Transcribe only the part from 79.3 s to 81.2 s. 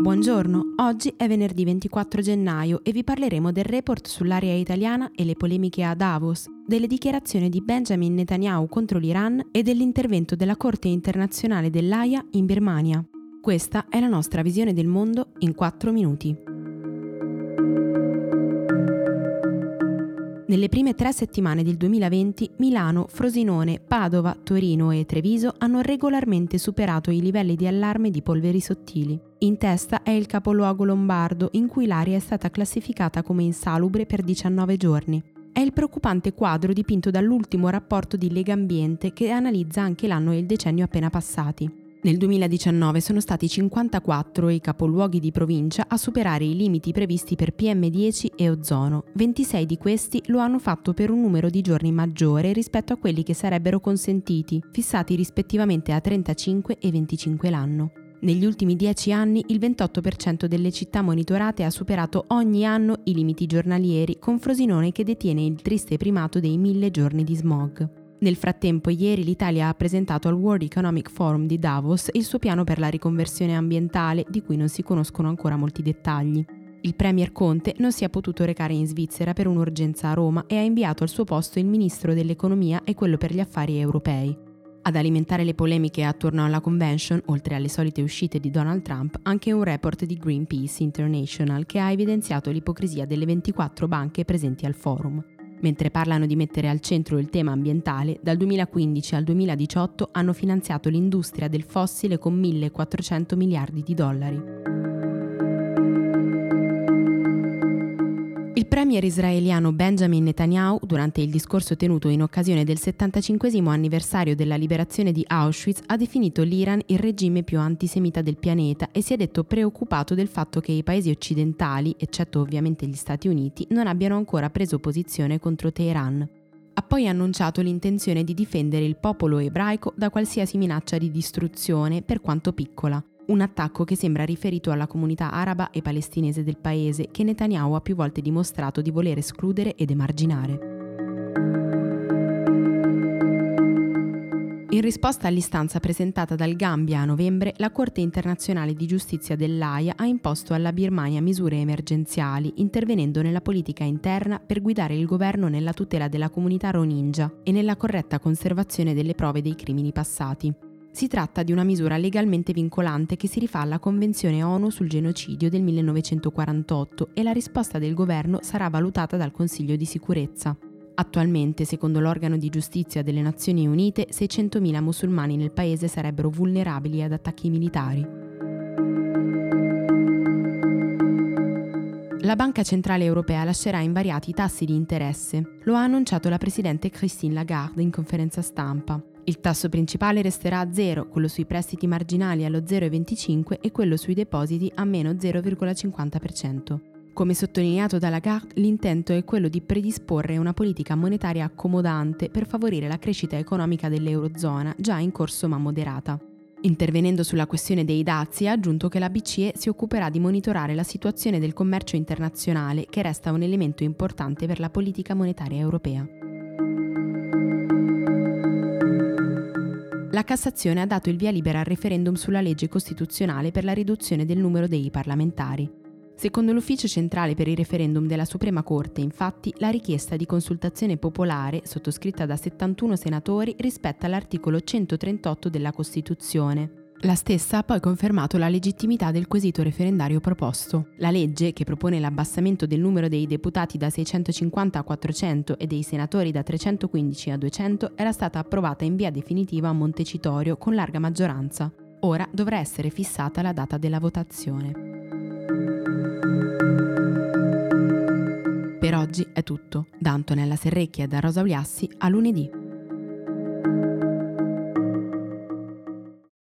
per un'urgenza a Roma e ha inviato al